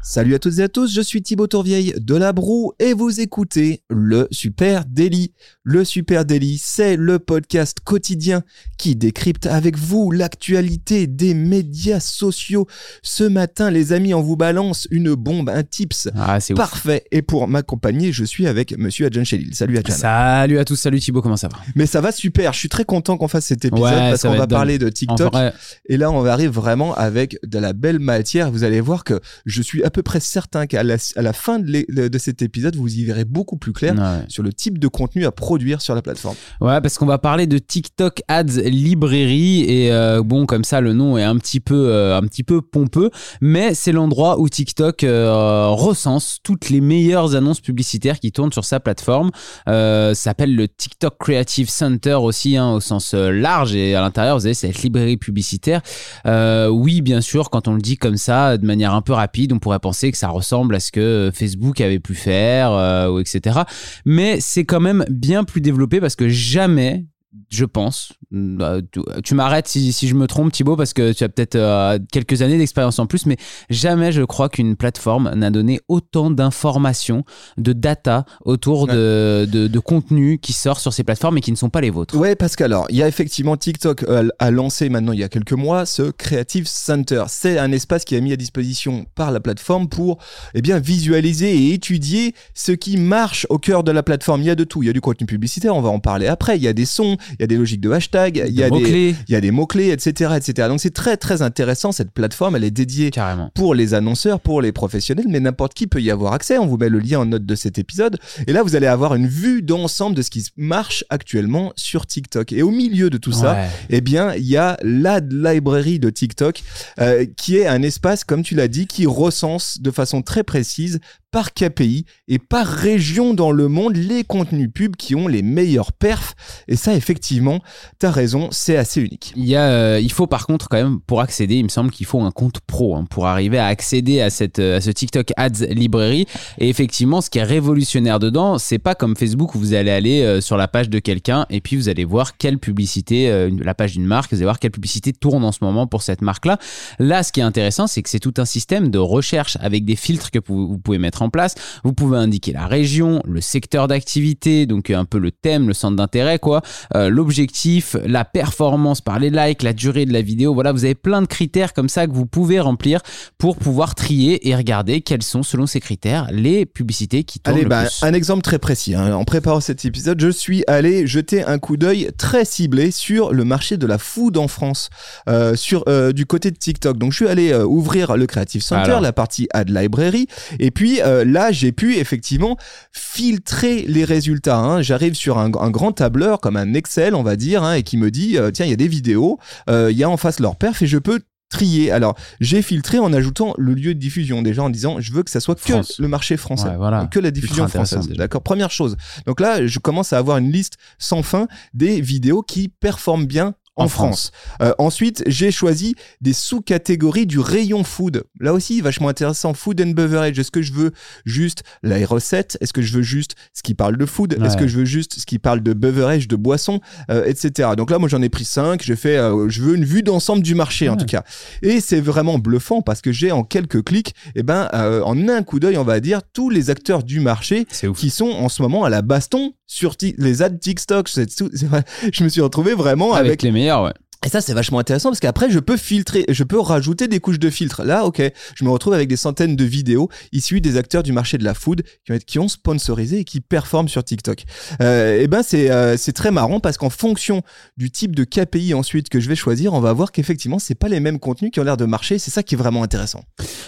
Salut 0.00 0.34
à 0.36 0.38
toutes 0.38 0.58
et 0.58 0.62
à 0.62 0.68
tous, 0.68 0.94
je 0.94 1.00
suis 1.02 1.20
Thibaut 1.22 1.48
Tourvieille 1.48 1.92
de 2.00 2.14
La 2.14 2.32
Broue 2.32 2.72
et 2.78 2.94
vous 2.94 3.20
écoutez 3.20 3.82
le 3.90 4.26
Super 4.30 4.84
Daily. 4.86 5.32
Le 5.64 5.84
Super 5.84 6.24
Daily, 6.24 6.56
c'est 6.56 6.96
le 6.96 7.18
podcast 7.18 7.78
quotidien 7.84 8.42
qui 8.78 8.96
décrypte 8.96 9.46
avec 9.46 9.76
vous 9.76 10.10
l'actualité 10.10 11.06
des 11.08 11.34
médias 11.34 12.00
sociaux. 12.00 12.66
Ce 13.02 13.24
matin, 13.24 13.70
les 13.70 13.92
amis, 13.92 14.14
on 14.14 14.22
vous 14.22 14.36
balance 14.36 14.86
une 14.90 15.14
bombe, 15.14 15.50
un 15.50 15.62
tips 15.64 16.08
Ah, 16.16 16.40
c'est 16.40 16.54
ouf. 16.54 16.58
parfait. 16.58 17.04
Et 17.10 17.20
pour 17.20 17.46
m'accompagner, 17.46 18.10
je 18.12 18.24
suis 18.24 18.46
avec 18.46 18.78
monsieur 18.78 19.06
Adjan 19.06 19.24
Chelil. 19.24 19.54
Salut 19.54 19.76
Adjan. 19.76 19.94
Salut 19.94 20.58
à 20.58 20.64
tous, 20.64 20.76
salut 20.76 21.00
Thibaut, 21.00 21.20
comment 21.20 21.36
ça 21.36 21.48
va? 21.48 21.58
Mais 21.74 21.84
ça 21.86 22.00
va 22.00 22.12
super, 22.12 22.54
je 22.54 22.60
suis 22.60 22.68
très 22.70 22.84
content 22.84 23.18
qu'on 23.18 23.28
fasse 23.28 23.46
cet 23.46 23.64
épisode 23.66 23.82
Ouais, 23.92 24.10
parce 24.10 24.22
qu'on 24.22 24.36
va 24.36 24.46
parler 24.46 24.78
de 24.78 24.88
TikTok. 24.88 25.32
vrai, 25.34 25.52
Et 25.86 25.98
là, 25.98 26.10
on 26.10 26.24
arrive 26.24 26.50
vraiment 26.52 26.94
avec 26.94 27.36
de 27.44 27.58
la 27.58 27.74
belle 27.74 27.98
matière. 27.98 28.50
Vous 28.50 28.64
allez 28.64 28.80
voir 28.80 29.04
que 29.04 29.20
je 29.44 29.60
suis 29.60 29.82
à 29.88 29.90
peu 29.90 30.02
près 30.02 30.20
certain 30.20 30.66
qu'à 30.66 30.82
la, 30.82 30.96
à 31.16 31.22
la 31.22 31.32
fin 31.32 31.58
de, 31.58 32.18
cet 32.18 32.42
épisode, 32.42 32.76
vous 32.76 32.94
y 32.94 33.04
verrez 33.04 33.24
beaucoup 33.24 33.56
plus 33.56 33.72
clair 33.72 33.94
ouais. 33.94 34.24
sur 34.28 34.42
le 34.42 34.52
type 34.52 34.78
de 34.78 34.86
contenu 34.86 35.24
à 35.24 35.32
produire 35.32 35.80
sur 35.80 35.94
la 35.94 36.02
plateforme. 36.02 36.36
Ouais, 36.60 36.80
parce 36.82 36.98
qu'on 36.98 37.06
va 37.06 37.16
parler 37.16 37.46
de 37.46 37.56
TikTok 37.56 38.20
Ads 38.28 38.60
Librairie 38.64 39.62
et 39.62 39.90
euh, 39.90 40.22
bon, 40.22 40.44
comme 40.44 40.64
ça, 40.64 40.82
le 40.82 40.92
nom 40.92 41.16
est 41.16 41.22
un 41.22 41.36
petit 41.38 41.60
peu, 41.60 41.88
euh, 41.88 42.18
un 42.18 42.22
petit 42.22 42.42
peu 42.42 42.60
pompeux, 42.60 43.10
mais 43.40 43.72
c'est 43.72 43.92
l'endroit 43.92 44.38
où 44.38 44.48
TikTok 44.50 45.04
euh, 45.04 45.68
recense 45.68 46.38
toutes 46.42 46.68
les 46.68 46.82
meilleures 46.82 47.34
annonces 47.34 47.60
publicitaires 47.60 48.20
qui 48.20 48.30
tournent 48.30 48.52
sur 48.52 48.66
sa 48.66 48.80
plateforme. 48.80 49.30
Ça 49.66 50.14
s'appelle 50.14 50.54
le 50.54 50.68
TikTok 50.68 51.16
Creative 51.18 51.70
Center 51.70 52.14
aussi, 52.14 52.58
hein, 52.58 52.72
au 52.72 52.80
sens 52.80 53.14
large, 53.14 53.74
et 53.74 53.94
à 53.94 54.02
l'intérieur, 54.02 54.38
vous 54.38 54.44
avez 54.44 54.54
cette 54.54 54.82
librairie 54.82 55.16
publicitaire. 55.16 55.80
Oui, 56.26 57.00
bien 57.00 57.22
sûr, 57.22 57.48
quand 57.48 57.68
on 57.68 57.74
le 57.74 57.80
dit 57.80 57.96
comme 57.96 58.18
ça, 58.18 58.58
de 58.58 58.66
manière 58.66 58.92
un 58.92 59.00
peu 59.00 59.14
rapide, 59.14 59.54
on 59.54 59.58
pourrait 59.58 59.77
penser 59.78 60.10
que 60.10 60.18
ça 60.18 60.28
ressemble 60.28 60.74
à 60.74 60.80
ce 60.80 60.92
que 60.92 61.30
Facebook 61.34 61.80
avait 61.80 61.98
pu 61.98 62.14
faire, 62.14 62.72
euh, 62.72 63.10
ou 63.10 63.20
etc. 63.20 63.60
Mais 64.04 64.40
c'est 64.40 64.64
quand 64.64 64.80
même 64.80 65.04
bien 65.10 65.44
plus 65.44 65.60
développé 65.60 66.00
parce 66.00 66.16
que 66.16 66.28
jamais, 66.28 67.04
je 67.50 67.64
pense, 67.64 68.12
euh, 68.34 68.80
tu, 69.22 69.34
m'arrêtes 69.34 69.68
si, 69.68 69.92
si 69.92 70.08
je 70.08 70.14
me 70.14 70.26
trompe 70.26 70.50
Thibaut 70.50 70.76
parce 70.76 70.94
que 70.94 71.12
tu 71.12 71.24
as 71.24 71.28
peut-être 71.28 71.56
euh, 71.56 71.98
quelques 72.10 72.42
années 72.42 72.56
d'expérience 72.58 72.98
en 72.98 73.06
plus, 73.06 73.26
mais 73.26 73.36
jamais 73.68 74.12
je 74.12 74.22
crois 74.22 74.48
qu'une 74.48 74.76
plateforme 74.76 75.32
n'a 75.34 75.50
donné 75.50 75.80
autant 75.88 76.30
d'informations, 76.30 77.24
de 77.58 77.72
data 77.72 78.24
autour 78.44 78.86
de, 78.86 79.46
de, 79.50 79.66
de 79.66 79.78
contenu 79.78 80.38
qui 80.38 80.52
sort 80.52 80.80
sur 80.80 80.92
ces 80.92 81.04
plateformes 81.04 81.38
et 81.38 81.40
qui 81.40 81.52
ne 81.52 81.56
sont 81.56 81.70
pas 81.70 81.80
les 81.80 81.90
vôtres. 81.90 82.16
Ouais, 82.16 82.34
parce 82.34 82.56
qu'alors, 82.56 82.86
il 82.88 82.96
y 82.96 83.02
a 83.02 83.08
effectivement 83.08 83.56
TikTok 83.56 84.04
euh, 84.04 84.28
a 84.38 84.50
lancé 84.50 84.88
maintenant 84.88 85.12
il 85.12 85.20
y 85.20 85.24
a 85.24 85.28
quelques 85.28 85.52
mois 85.52 85.84
ce 85.84 86.10
Creative 86.10 86.66
Center. 86.66 87.24
C'est 87.28 87.58
un 87.58 87.72
espace 87.72 88.04
qui 88.04 88.14
est 88.14 88.20
mis 88.22 88.32
à 88.32 88.36
disposition 88.36 89.04
par 89.14 89.32
la 89.32 89.40
plateforme 89.40 89.88
pour 89.88 90.18
eh 90.54 90.62
bien 90.62 90.78
visualiser 90.78 91.54
et 91.56 91.74
étudier 91.74 92.34
ce 92.54 92.72
qui 92.72 92.96
marche 92.96 93.46
au 93.50 93.58
cœur 93.58 93.84
de 93.84 93.92
la 93.92 94.02
plateforme. 94.02 94.40
Il 94.40 94.46
y 94.46 94.50
a 94.50 94.54
de 94.54 94.64
tout. 94.64 94.82
Il 94.82 94.86
y 94.86 94.90
a 94.90 94.94
du 94.94 95.02
contenu 95.02 95.26
publicitaire, 95.26 95.76
on 95.76 95.82
va 95.82 95.90
en 95.90 96.00
parler 96.00 96.26
après. 96.26 96.56
Il 96.56 96.62
y 96.62 96.68
a 96.68 96.72
des 96.72 96.86
sons, 96.86 97.17
il 97.32 97.36
y 97.40 97.44
a 97.44 97.46
des 97.46 97.56
logiques 97.56 97.80
de 97.80 97.90
hashtag, 97.90 98.42
il 98.48 98.54
y 98.54 98.62
a 98.62 98.70
des 98.70 98.70
mots-clés. 98.70 99.14
il 99.28 99.32
y 99.32 99.36
a 99.36 99.40
des 99.40 99.50
mots-clés, 99.50 99.90
etc., 99.90 100.32
etc. 100.36 100.68
Donc 100.68 100.80
c'est 100.80 100.94
très 100.94 101.16
très 101.16 101.42
intéressant. 101.42 101.92
Cette 101.92 102.10
plateforme, 102.10 102.56
elle 102.56 102.64
est 102.64 102.70
dédiée 102.70 103.10
Carrément. 103.10 103.50
pour 103.54 103.74
les 103.74 103.94
annonceurs, 103.94 104.40
pour 104.40 104.62
les 104.62 104.72
professionnels, 104.72 105.26
mais 105.28 105.40
n'importe 105.40 105.74
qui 105.74 105.86
peut 105.86 106.00
y 106.00 106.10
avoir 106.10 106.32
accès. 106.32 106.58
On 106.58 106.66
vous 106.66 106.76
met 106.76 106.88
le 106.88 106.98
lien 106.98 107.20
en 107.20 107.26
note 107.26 107.44
de 107.44 107.54
cet 107.54 107.78
épisode. 107.78 108.18
Et 108.46 108.52
là, 108.52 108.62
vous 108.62 108.76
allez 108.76 108.86
avoir 108.86 109.14
une 109.14 109.26
vue 109.26 109.62
d'ensemble 109.62 110.16
de 110.16 110.22
ce 110.22 110.30
qui 110.30 110.46
marche 110.56 111.04
actuellement 111.10 111.72
sur 111.76 112.06
TikTok. 112.06 112.52
Et 112.52 112.62
au 112.62 112.70
milieu 112.70 113.10
de 113.10 113.18
tout 113.18 113.32
ça, 113.32 113.58
eh 113.90 114.00
bien, 114.00 114.34
il 114.34 114.46
y 114.46 114.56
a 114.56 114.76
l'ad 114.82 115.32
library 115.32 115.98
de 115.98 116.10
TikTok, 116.10 116.62
euh, 117.00 117.26
qui 117.36 117.56
est 117.56 117.66
un 117.66 117.82
espace, 117.82 118.24
comme 118.24 118.42
tu 118.42 118.54
l'as 118.54 118.68
dit, 118.68 118.86
qui 118.86 119.06
recense 119.06 119.80
de 119.80 119.90
façon 119.90 120.22
très 120.22 120.44
précise 120.44 121.00
par 121.30 121.52
KPI 121.52 122.06
et 122.26 122.38
par 122.38 122.66
région 122.66 123.34
dans 123.34 123.50
le 123.50 123.68
monde 123.68 123.96
les 123.96 124.24
contenus 124.24 124.70
pubs 124.72 124.96
qui 124.96 125.14
ont 125.14 125.28
les 125.28 125.42
meilleurs 125.42 125.92
perfs. 125.92 126.34
Et 126.68 126.76
ça, 126.76 126.94
effectivement, 126.94 127.60
t'as 127.98 128.10
raison, 128.10 128.48
c'est 128.50 128.76
assez 128.76 129.00
unique. 129.00 129.32
Il, 129.36 129.44
y 129.44 129.56
a, 129.56 129.68
euh, 129.68 130.00
il 130.00 130.12
faut 130.12 130.26
par 130.26 130.46
contre 130.46 130.68
quand 130.68 130.78
même, 130.78 131.00
pour 131.00 131.20
accéder, 131.20 131.56
il 131.56 131.64
me 131.64 131.68
semble 131.68 131.90
qu'il 131.90 132.06
faut 132.06 132.20
un 132.20 132.30
compte 132.30 132.60
pro 132.60 132.96
hein, 132.96 133.04
pour 133.10 133.26
arriver 133.26 133.58
à 133.58 133.66
accéder 133.66 134.20
à, 134.20 134.30
cette, 134.30 134.58
euh, 134.58 134.78
à 134.78 134.80
ce 134.80 134.90
TikTok 134.90 135.32
Ads 135.36 135.66
Librairie. 135.68 136.26
Et 136.58 136.68
effectivement, 136.68 137.20
ce 137.20 137.28
qui 137.28 137.38
est 137.38 137.44
révolutionnaire 137.44 138.18
dedans, 138.18 138.58
c'est 138.58 138.78
pas 138.78 138.94
comme 138.94 139.16
Facebook 139.16 139.54
où 139.54 139.58
vous 139.58 139.74
allez 139.74 139.90
aller 139.90 140.22
euh, 140.22 140.40
sur 140.40 140.56
la 140.56 140.68
page 140.68 140.88
de 140.88 140.98
quelqu'un 140.98 141.44
et 141.50 141.60
puis 141.60 141.76
vous 141.76 141.88
allez 141.88 142.04
voir 142.04 142.36
quelle 142.38 142.58
publicité, 142.58 143.48
la 143.50 143.74
page 143.74 143.92
d'une 143.92 144.06
marque, 144.06 144.30
vous 144.30 144.36
allez 144.36 144.44
voir 144.44 144.58
quelle 144.58 144.70
publicité 144.70 145.12
tourne 145.12 145.44
en 145.44 145.52
ce 145.52 145.58
moment 145.62 145.86
pour 145.86 146.02
cette 146.02 146.22
marque-là. 146.22 146.58
Là, 146.98 147.22
ce 147.22 147.32
qui 147.32 147.40
est 147.40 147.44
intéressant, 147.44 147.86
c'est 147.86 148.02
que 148.02 148.08
c'est 148.08 148.18
tout 148.18 148.34
un 148.38 148.44
système 148.44 148.90
de 148.90 148.98
recherche 148.98 149.56
avec 149.60 149.84
des 149.84 149.96
filtres 149.96 150.30
que 150.30 150.38
vous 150.46 150.78
pouvez 150.78 150.98
mettre 150.98 151.17
en 151.22 151.30
place. 151.30 151.54
Vous 151.84 151.92
pouvez 151.92 152.18
indiquer 152.18 152.52
la 152.52 152.66
région, 152.66 153.22
le 153.26 153.40
secteur 153.40 153.88
d'activité, 153.88 154.66
donc 154.66 154.90
un 154.90 155.04
peu 155.04 155.18
le 155.18 155.30
thème, 155.30 155.68
le 155.68 155.74
centre 155.74 155.96
d'intérêt, 155.96 156.38
quoi, 156.38 156.62
euh, 156.94 157.08
l'objectif, 157.08 157.96
la 158.04 158.24
performance 158.24 159.00
par 159.00 159.18
les 159.18 159.30
likes, 159.30 159.62
la 159.62 159.72
durée 159.72 160.06
de 160.06 160.12
la 160.12 160.22
vidéo. 160.22 160.54
Voilà, 160.54 160.72
vous 160.72 160.84
avez 160.84 160.94
plein 160.94 161.22
de 161.22 161.26
critères 161.26 161.72
comme 161.72 161.88
ça 161.88 162.06
que 162.06 162.12
vous 162.12 162.26
pouvez 162.26 162.60
remplir 162.60 163.00
pour 163.38 163.56
pouvoir 163.56 163.94
trier 163.94 164.48
et 164.48 164.54
regarder 164.54 165.00
quelles 165.00 165.22
sont, 165.22 165.42
selon 165.42 165.66
ces 165.66 165.80
critères, 165.80 166.28
les 166.32 166.66
publicités 166.66 167.24
qui 167.24 167.40
tournent 167.40 167.54
Allez, 167.56 167.64
le 167.64 167.68
bah, 167.68 167.84
plus. 167.84 168.02
un 168.02 168.12
exemple 168.12 168.42
très 168.42 168.58
précis. 168.58 168.94
hein. 168.94 169.14
En 169.14 169.24
préparant 169.24 169.60
cet 169.60 169.84
épisode, 169.84 170.20
je 170.20 170.28
suis 170.28 170.64
allé 170.66 171.06
jeter 171.06 171.44
un 171.44 171.58
coup 171.58 171.76
d'œil 171.76 172.10
très 172.18 172.44
ciblé 172.44 172.90
sur 172.90 173.32
le 173.32 173.44
marché 173.44 173.76
de 173.76 173.86
la 173.86 173.98
food 173.98 174.36
en 174.36 174.48
France, 174.48 174.90
euh, 175.28 175.54
sur 175.56 175.84
euh, 175.88 176.12
du 176.12 176.26
côté 176.26 176.50
de 176.50 176.56
TikTok. 176.56 176.98
Donc, 176.98 177.12
je 177.12 177.16
suis 177.16 177.28
allé 177.28 177.52
euh, 177.52 177.64
ouvrir 177.64 178.16
le 178.16 178.26
Creative 178.26 178.62
Center, 178.62 178.82
Alors. 178.90 179.00
la 179.00 179.12
partie 179.12 179.48
Ad 179.52 179.70
Library, 179.70 180.26
et 180.58 180.70
puis 180.70 181.00
euh, 181.08 181.24
là, 181.24 181.50
j'ai 181.52 181.72
pu 181.72 181.96
effectivement 181.96 182.56
filtrer 182.92 183.84
les 183.88 184.04
résultats. 184.04 184.58
hein. 184.58 184.82
J'arrive 184.82 185.14
sur 185.14 185.38
un, 185.38 185.50
un 185.60 185.70
grand 185.70 185.92
tableur 185.92 186.40
comme 186.40 186.56
un 186.56 186.74
Excel, 186.74 187.14
on 187.14 187.22
va 187.22 187.36
dire, 187.36 187.62
hein, 187.62 187.74
et 187.74 187.82
qui 187.82 187.96
me 187.96 188.10
dit 188.10 188.36
euh, 188.36 188.50
tiens, 188.50 188.66
il 188.66 188.70
y 188.70 188.72
a 188.72 188.76
des 188.76 188.88
vidéos, 188.88 189.38
euh, 189.70 189.88
il 189.90 189.96
y 189.98 190.04
a 190.04 190.10
en 190.10 190.16
face 190.16 190.40
leur 190.40 190.56
perf, 190.56 190.82
et 190.82 190.86
je 190.86 190.98
peux 190.98 191.20
trier. 191.50 191.90
Alors, 191.90 192.14
j'ai 192.40 192.60
filtré 192.60 192.98
en 192.98 193.12
ajoutant 193.14 193.54
le 193.56 193.72
lieu 193.72 193.94
de 193.94 193.98
diffusion 193.98 194.42
déjà 194.42 194.62
en 194.62 194.68
disant 194.70 195.00
je 195.00 195.12
veux 195.12 195.22
que 195.22 195.30
ça 195.30 195.40
soit 195.40 195.54
que 195.54 195.60
France. 195.62 195.94
le 195.98 196.06
marché 196.06 196.36
français 196.36 196.68
Ouais, 196.68 196.76
voilà. 196.76 197.08
que 197.10 197.18
la 197.18 197.30
diffusion 197.30 197.66
française. 197.68 198.06
D'accord, 198.08 198.42
première 198.42 198.70
chose. 198.70 198.96
Donc 199.26 199.40
là, 199.40 199.66
je 199.66 199.78
commence 199.78 200.12
à 200.12 200.18
avoir 200.18 200.36
une 200.36 200.52
liste 200.52 200.74
sans 200.98 201.22
fin 201.22 201.48
des 201.72 202.00
vidéos 202.02 202.42
qui 202.42 202.68
performent 202.68 203.24
bien 203.26 203.54
en, 203.78 203.84
En 203.84 203.88
France. 203.88 204.32
Euh, 204.60 204.72
ensuite, 204.78 205.22
j'ai 205.26 205.50
choisi 205.50 205.94
des 206.20 206.32
sous-catégories 206.32 207.26
du 207.26 207.38
rayon 207.38 207.84
food. 207.84 208.24
Là 208.40 208.52
aussi, 208.52 208.80
vachement 208.80 209.08
intéressant. 209.08 209.54
Food 209.54 209.80
and 209.80 209.90
beverage. 209.90 210.38
Est-ce 210.38 210.50
que 210.50 210.62
je 210.62 210.72
veux 210.72 210.92
juste 211.24 211.62
la 211.82 212.04
recette 212.06 212.58
Est-ce 212.60 212.72
que 212.72 212.82
je 212.82 212.92
veux 212.92 213.02
juste 213.02 213.34
ce 213.54 213.62
qui 213.62 213.74
parle 213.74 213.96
de 213.96 214.06
food? 214.06 214.38
Est-ce 214.44 214.56
que 214.56 214.66
je 214.66 214.78
veux 214.78 214.84
juste 214.84 215.18
ce 215.18 215.26
qui 215.26 215.38
parle 215.38 215.62
de 215.62 215.72
beverage, 215.72 216.28
de 216.28 216.36
boisson, 216.36 216.80
euh, 217.10 217.24
etc. 217.26 217.70
Donc 217.76 217.90
là, 217.90 217.98
moi, 217.98 218.08
j'en 218.08 218.22
ai 218.22 218.28
pris 218.28 218.44
cinq. 218.44 218.82
J'ai 218.82 218.96
fait, 218.96 219.16
euh, 219.16 219.48
je 219.48 219.62
veux 219.62 219.74
une 219.76 219.84
vue 219.84 220.02
d'ensemble 220.02 220.42
du 220.42 220.54
marché 220.54 220.88
en 220.88 220.96
tout 220.96 221.06
cas. 221.06 221.22
Et 221.62 221.80
c'est 221.80 222.00
vraiment 222.00 222.38
bluffant 222.38 222.82
parce 222.82 223.00
que 223.00 223.12
j'ai 223.12 223.32
en 223.32 223.44
quelques 223.44 223.82
clics, 223.84 224.14
eh 224.34 224.42
ben, 224.42 224.68
euh, 224.74 225.02
en 225.02 225.28
un 225.28 225.42
coup 225.42 225.60
d'œil, 225.60 225.76
on 225.76 225.84
va 225.84 226.00
dire, 226.00 226.20
tous 226.32 226.50
les 226.50 226.70
acteurs 226.70 227.02
du 227.02 227.20
marché 227.20 227.66
qui 227.96 228.10
sont 228.10 228.30
en 228.30 228.48
ce 228.48 228.62
moment 228.62 228.84
à 228.84 228.90
la 228.90 229.02
baston 229.02 229.52
sur 229.66 229.94
les 230.00 230.42
ads 230.42 230.50
TikTok. 230.50 231.10
Je 231.10 232.24
me 232.24 232.28
suis 232.28 232.40
retrouvé 232.40 232.72
vraiment 232.72 233.12
Avec, 233.12 233.26
avec. 233.28 233.42
les 233.42 233.50
meilleurs, 233.50 233.67
ouais. 233.76 233.92
Et 234.26 234.30
ça, 234.30 234.40
c'est 234.40 234.52
vachement 234.52 234.80
intéressant 234.80 235.10
parce 235.10 235.20
qu'après, 235.20 235.48
je 235.48 235.60
peux 235.60 235.76
filtrer, 235.76 236.24
je 236.28 236.42
peux 236.42 236.58
rajouter 236.58 237.06
des 237.06 237.20
couches 237.20 237.38
de 237.38 237.50
filtre. 237.50 237.84
Là, 237.84 238.04
ok, 238.04 238.20
je 238.56 238.64
me 238.64 238.70
retrouve 238.70 238.92
avec 238.94 239.08
des 239.08 239.16
centaines 239.16 239.54
de 239.54 239.64
vidéos 239.64 240.08
issues 240.32 240.60
des 240.60 240.76
acteurs 240.76 241.04
du 241.04 241.12
marché 241.12 241.38
de 241.38 241.44
la 241.44 241.54
food 241.54 241.82
qui 242.26 242.38
ont, 242.40 242.48
sponsorisé 242.48 243.20
et 243.20 243.24
qui 243.24 243.40
performent 243.40 243.88
sur 243.88 244.02
TikTok. 244.02 244.42
Euh, 244.82 245.20
et 245.20 245.28
ben, 245.28 245.42
c'est 245.44 245.70
euh, 245.70 245.96
très 246.14 246.32
marrant 246.32 246.58
parce 246.58 246.78
qu'en 246.78 246.90
fonction 246.90 247.42
du 247.76 247.90
type 247.90 248.16
de 248.16 248.24
KPI 248.24 248.74
ensuite 248.74 249.08
que 249.08 249.20
je 249.20 249.28
vais 249.28 249.36
choisir, 249.36 249.72
on 249.72 249.80
va 249.80 249.92
voir 249.92 250.10
qu'effectivement, 250.10 250.58
c'est 250.58 250.74
pas 250.74 250.88
les 250.88 250.98
mêmes 250.98 251.20
contenus 251.20 251.52
qui 251.52 251.60
ont 251.60 251.64
l'air 251.64 251.76
de 251.76 251.84
marcher. 251.84 252.18
C'est 252.18 252.32
ça 252.32 252.42
qui 252.42 252.56
est 252.56 252.58
vraiment 252.58 252.82
intéressant. 252.82 253.22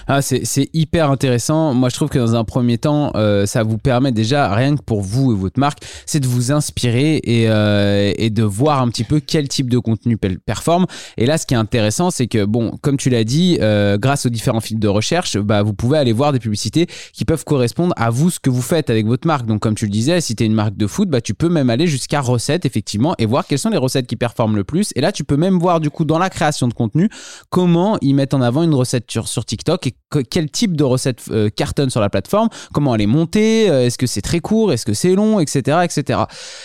Ah, 0.08 0.20
c'est 0.20 0.68
hyper 0.72 1.10
intéressant. 1.10 1.74
Moi, 1.74 1.90
je 1.90 1.94
trouve 1.94 2.08
que 2.08 2.18
dans 2.18 2.34
un 2.34 2.44
premier 2.44 2.78
temps, 2.78 3.12
euh, 3.14 3.46
ça 3.46 3.62
vous 3.62 3.78
permet 3.78 4.10
déjà, 4.10 4.52
rien 4.52 4.76
que 4.76 4.82
pour 4.82 5.02
vous 5.02 5.32
et 5.32 5.36
votre 5.36 5.60
marque, 5.60 5.84
c'est 6.06 6.18
de 6.20 6.26
vous 6.26 6.50
inspirer 6.50 7.20
et, 7.22 7.48
euh, 7.48 8.12
et 8.16 8.30
de 8.30 8.42
voir 8.42 8.82
un 8.82 8.88
petit 8.88 9.04
peu 9.04 9.20
quel 9.20 9.46
type 9.46 9.70
de 9.70 9.78
contenu 9.78 10.16
pel- 10.16 10.39
performe. 10.44 10.86
Et 11.16 11.26
là, 11.26 11.38
ce 11.38 11.46
qui 11.46 11.54
est 11.54 11.58
intéressant, 11.58 12.10
c'est 12.10 12.26
que, 12.26 12.44
bon, 12.44 12.72
comme 12.82 12.96
tu 12.96 13.10
l'as 13.10 13.24
dit, 13.24 13.58
euh, 13.60 13.98
grâce 13.98 14.26
aux 14.26 14.30
différents 14.30 14.60
filtres 14.60 14.80
de 14.80 14.88
recherche, 14.88 15.38
bah, 15.38 15.62
vous 15.62 15.74
pouvez 15.74 15.98
aller 15.98 16.12
voir 16.12 16.32
des 16.32 16.38
publicités 16.38 16.86
qui 17.12 17.24
peuvent 17.24 17.44
correspondre 17.44 17.94
à 17.96 18.10
vous, 18.10 18.30
ce 18.30 18.40
que 18.40 18.50
vous 18.50 18.62
faites 18.62 18.90
avec 18.90 19.06
votre 19.06 19.26
marque. 19.26 19.46
Donc, 19.46 19.60
comme 19.60 19.74
tu 19.74 19.86
le 19.86 19.90
disais, 19.90 20.20
si 20.20 20.36
tu 20.36 20.44
es 20.44 20.46
une 20.46 20.54
marque 20.54 20.76
de 20.76 20.86
foot, 20.86 21.08
bah, 21.08 21.20
tu 21.20 21.34
peux 21.34 21.48
même 21.48 21.70
aller 21.70 21.86
jusqu'à 21.86 22.20
recettes, 22.20 22.64
effectivement, 22.64 23.14
et 23.18 23.26
voir 23.26 23.46
quelles 23.46 23.58
sont 23.58 23.70
les 23.70 23.76
recettes 23.76 24.06
qui 24.06 24.16
performent 24.16 24.56
le 24.56 24.64
plus. 24.64 24.92
Et 24.96 25.00
là, 25.00 25.12
tu 25.12 25.24
peux 25.24 25.36
même 25.36 25.58
voir, 25.58 25.80
du 25.80 25.90
coup, 25.90 26.04
dans 26.04 26.18
la 26.18 26.30
création 26.30 26.68
de 26.68 26.74
contenu, 26.74 27.08
comment 27.50 27.98
ils 28.00 28.14
mettent 28.14 28.34
en 28.34 28.42
avant 28.42 28.62
une 28.62 28.74
recette 28.74 29.10
sur, 29.10 29.44
TikTok 29.44 29.86
et 29.86 29.94
quel 30.30 30.50
type 30.50 30.76
de 30.76 30.84
recette 30.84 31.22
euh, 31.30 31.48
cartonne 31.50 31.90
sur 31.90 32.00
la 32.00 32.10
plateforme, 32.10 32.48
comment 32.72 32.94
elle 32.94 33.00
est 33.00 33.06
montée, 33.06 33.70
euh, 33.70 33.86
est-ce 33.86 33.98
que 33.98 34.06
c'est 34.06 34.20
très 34.20 34.40
court, 34.40 34.72
est-ce 34.72 34.84
que 34.84 34.94
c'est 34.94 35.14
long, 35.14 35.40
etc., 35.40 35.78
etc. 35.84 36.20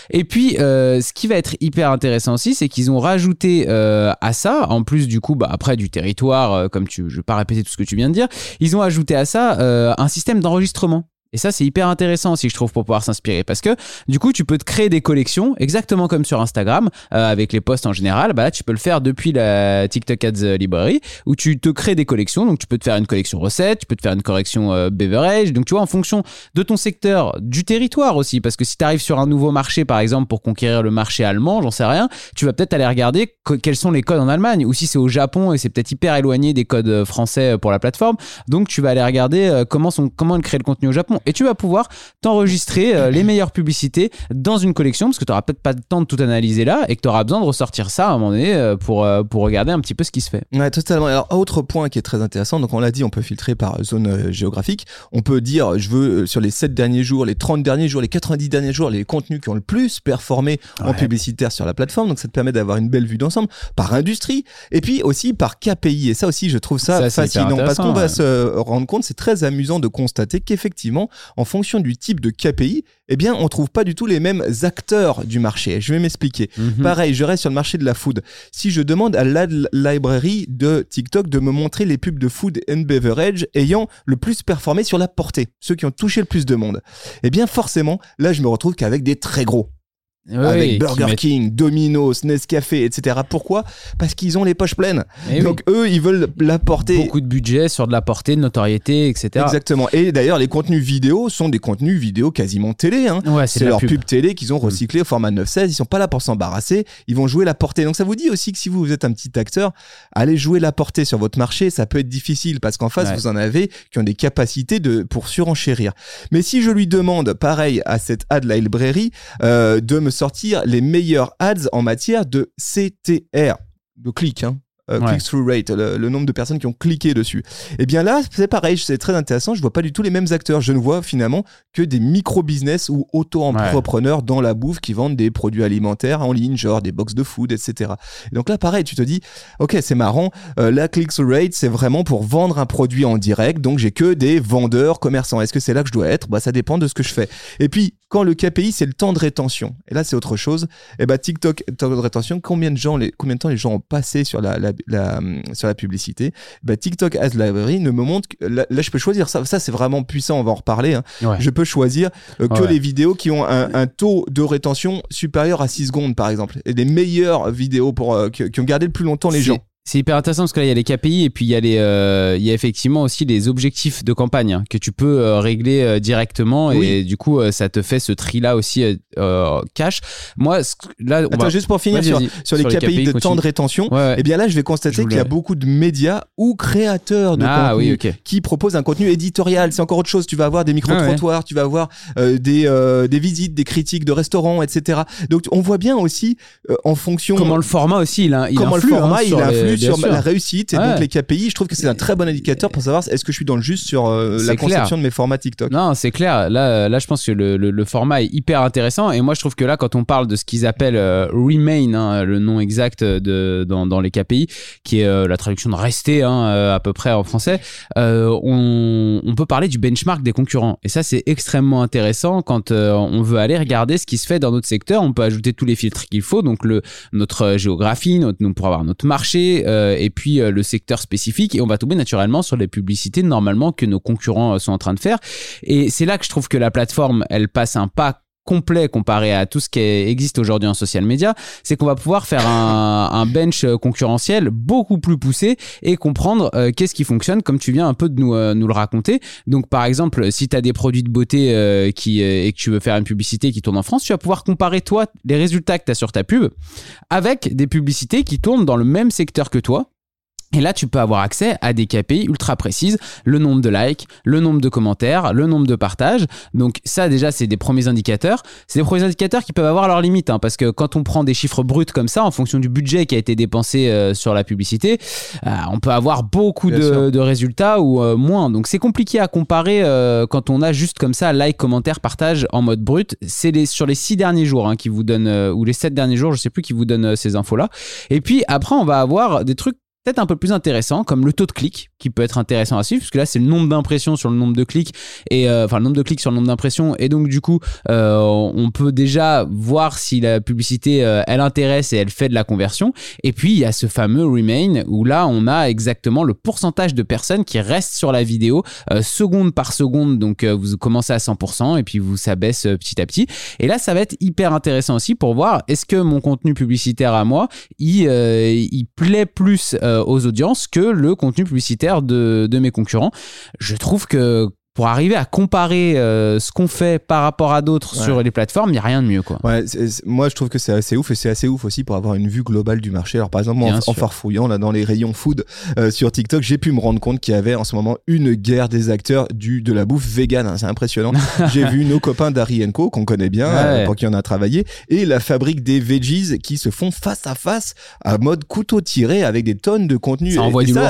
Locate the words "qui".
1.13-1.27, 50.12-50.22, 51.89-52.00, 59.42-59.50, 85.75-85.85, 113.92-114.00, 126.59-126.67, 134.79-134.94, 163.16-163.31, 168.30-168.60, 188.24-188.42, 214.84-215.01, 224.05-224.17, 239.70-239.80, 246.94-247.04, 251.96-252.22, 253.52-253.62, 258.24-258.40, 269.43-269.53, 273.05-273.15, 284.75-284.89, 286.62-286.74, 291.97-292.12, 307.43-307.59, 343.96-344.05, 346.39-346.58